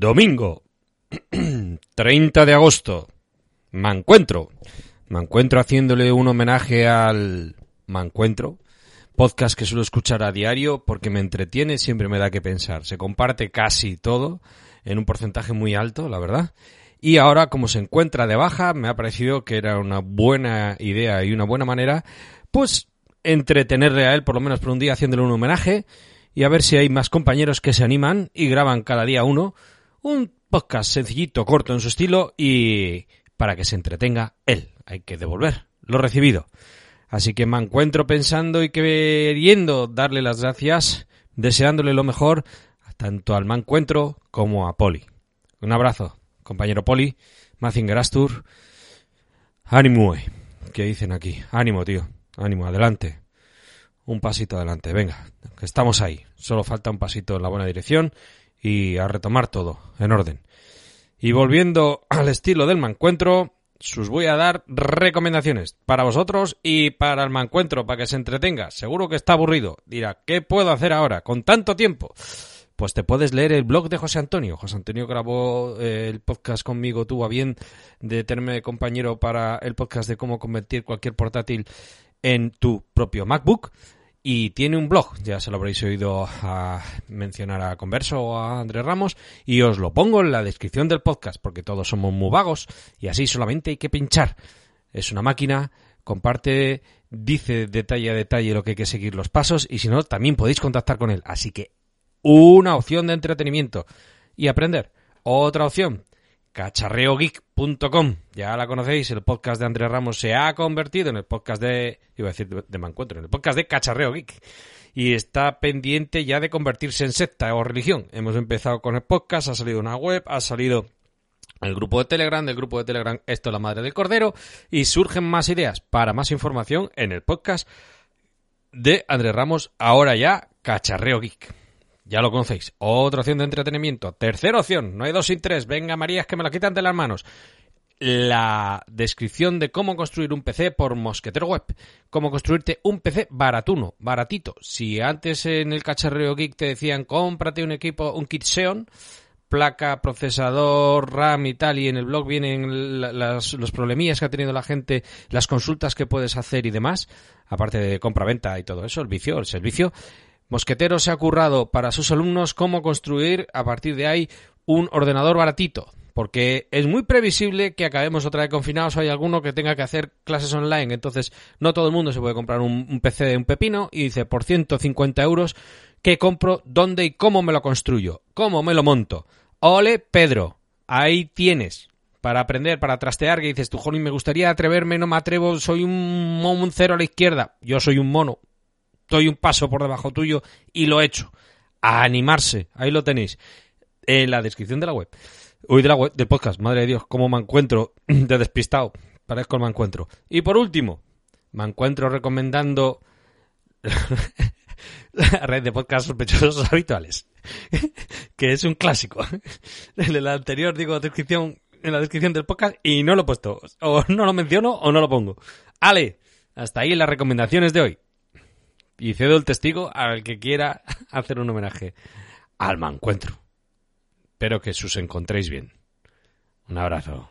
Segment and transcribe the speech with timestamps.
[0.00, 0.62] Domingo,
[1.96, 3.08] 30 de agosto.
[3.72, 4.50] Me encuentro.
[5.08, 7.56] Me encuentro haciéndole un homenaje al
[7.88, 8.58] Me encuentro.
[9.16, 12.84] Podcast que suelo escuchar a diario porque me entretiene, siempre me da que pensar.
[12.84, 14.40] Se comparte casi todo
[14.84, 16.54] en un porcentaje muy alto, la verdad.
[17.00, 21.24] Y ahora, como se encuentra de baja, me ha parecido que era una buena idea
[21.24, 22.04] y una buena manera,
[22.52, 22.86] pues,
[23.24, 25.86] entretenerle a él por lo menos por un día haciéndole un homenaje
[26.36, 29.56] y a ver si hay más compañeros que se animan y graban cada día uno
[30.02, 34.70] un podcast sencillito, corto en su estilo y para que se entretenga él.
[34.86, 36.46] Hay que devolver lo recibido.
[37.08, 42.44] Así que me encuentro pensando y queriendo darle las gracias, deseándole lo mejor
[42.98, 45.06] tanto al encuentro como a Poli.
[45.60, 47.16] Un abrazo, compañero Poli,
[47.58, 48.44] Mazinger Astur.
[49.64, 50.26] Ánimo, eh,
[50.72, 51.42] ¿qué dicen aquí?
[51.50, 52.08] Ánimo, tío.
[52.36, 53.20] Ánimo, adelante.
[54.04, 56.24] Un pasito adelante, venga, que estamos ahí.
[56.34, 58.12] Solo falta un pasito en la buena dirección
[58.60, 60.40] y a retomar todo en orden.
[61.18, 63.54] Y volviendo al estilo del mancuentro,
[63.96, 68.70] os voy a dar recomendaciones para vosotros y para el mancuentro, para que se entretenga.
[68.70, 69.78] Seguro que está aburrido.
[69.86, 72.14] Dirá, ¿qué puedo hacer ahora con tanto tiempo?
[72.76, 74.56] Pues te puedes leer el blog de José Antonio.
[74.56, 77.56] José Antonio grabó eh, el podcast conmigo, tuvo a bien
[78.00, 81.66] de tenerme compañero para el podcast de cómo convertir cualquier portátil
[82.22, 83.72] en tu propio MacBook
[84.22, 86.28] y tiene un blog, ya se lo habréis oído
[87.08, 91.02] mencionar a Converso o a Andrés Ramos, y os lo pongo en la descripción del
[91.02, 92.66] podcast, porque todos somos muy vagos
[92.98, 94.36] y así solamente hay que pinchar.
[94.92, 95.70] Es una máquina,
[96.04, 100.02] comparte, dice detalle a detalle lo que hay que seguir los pasos, y si no,
[100.02, 101.22] también podéis contactar con él.
[101.24, 101.72] Así que
[102.22, 103.86] una opción de entretenimiento
[104.36, 104.92] y aprender.
[105.22, 106.04] Otra opción,
[106.52, 108.16] cacharreogeek.com.
[108.34, 112.00] Ya la conocéis, el podcast de Andrés Ramos se ha convertido en el podcast de,
[112.16, 114.34] iba a decir de, Mancuentro, en el podcast de Cacharreo Geek.
[114.94, 118.08] Y está pendiente ya de convertirse en secta o religión.
[118.12, 120.86] Hemos empezado con el podcast, ha salido una web, ha salido
[121.60, 124.34] el grupo de Telegram, del grupo de Telegram Esto es la Madre del Cordero,
[124.70, 127.68] y surgen más ideas para más información en el podcast
[128.72, 131.67] de Andrés Ramos, ahora ya Cacharreo Geek.
[132.08, 132.72] Ya lo conocéis.
[132.78, 134.12] Otra opción de entretenimiento.
[134.12, 134.96] Tercera opción.
[134.96, 135.66] No hay dos sin tres.
[135.66, 137.26] Venga, Marías, que me la quitan de las manos.
[137.98, 141.64] La descripción de cómo construir un PC por Mosquetero Web.
[142.08, 144.54] Cómo construirte un PC baratuno, baratito.
[144.62, 148.86] Si antes en el cacharreo geek te decían cómprate un equipo, un kit Xeon,
[149.50, 154.52] placa, procesador, RAM y tal, y en el blog vienen los problemillas que ha tenido
[154.52, 157.08] la gente, las consultas que puedes hacer y demás,
[157.46, 159.92] aparte de compra-venta y todo eso, el vicio, el servicio,
[160.48, 164.28] Mosquetero se ha currado para sus alumnos cómo construir a partir de ahí
[164.64, 169.42] un ordenador baratito, porque es muy previsible que acabemos otra vez confinados o hay alguno
[169.42, 173.00] que tenga que hacer clases online, entonces no todo el mundo se puede comprar un,
[173.00, 175.54] PC de un pepino y dice por 150 euros
[176.00, 176.62] ¿qué compro?
[176.64, 178.22] ¿Dónde y cómo me lo construyo?
[178.32, 179.26] ¿Cómo me lo monto?
[179.60, 181.88] Ole, Pedro, ahí tienes
[182.22, 185.84] para aprender, para trastear, que dices tú, Jolín, me gustaría atreverme, no me atrevo, soy
[185.84, 188.38] un, un cero a la izquierda, yo soy un mono,
[189.08, 191.32] estoy un paso por debajo tuyo y lo he hecho.
[191.80, 193.38] A animarse, ahí lo tenéis.
[194.06, 195.08] En la descripción de la web.
[195.66, 198.92] Hoy de la web, del podcast, madre de Dios, cómo me encuentro de despistado.
[199.24, 200.08] Parezco el me encuentro.
[200.28, 201.00] Y por último,
[201.52, 203.00] me encuentro recomendando
[205.12, 207.28] la red de podcast sospechosos habituales,
[208.36, 209.24] que es un clásico.
[209.96, 213.58] En la anterior digo descripción, en la descripción del podcast y no lo he puesto.
[213.80, 215.36] O no lo menciono o no lo pongo.
[215.80, 216.18] Ale,
[216.54, 217.98] hasta ahí las recomendaciones de hoy
[218.98, 221.94] y cedo el testigo al que quiera hacer un homenaje
[222.58, 223.38] al mancuentro.
[224.24, 225.72] Espero que sus encontréis bien.
[226.68, 227.30] Un abrazo.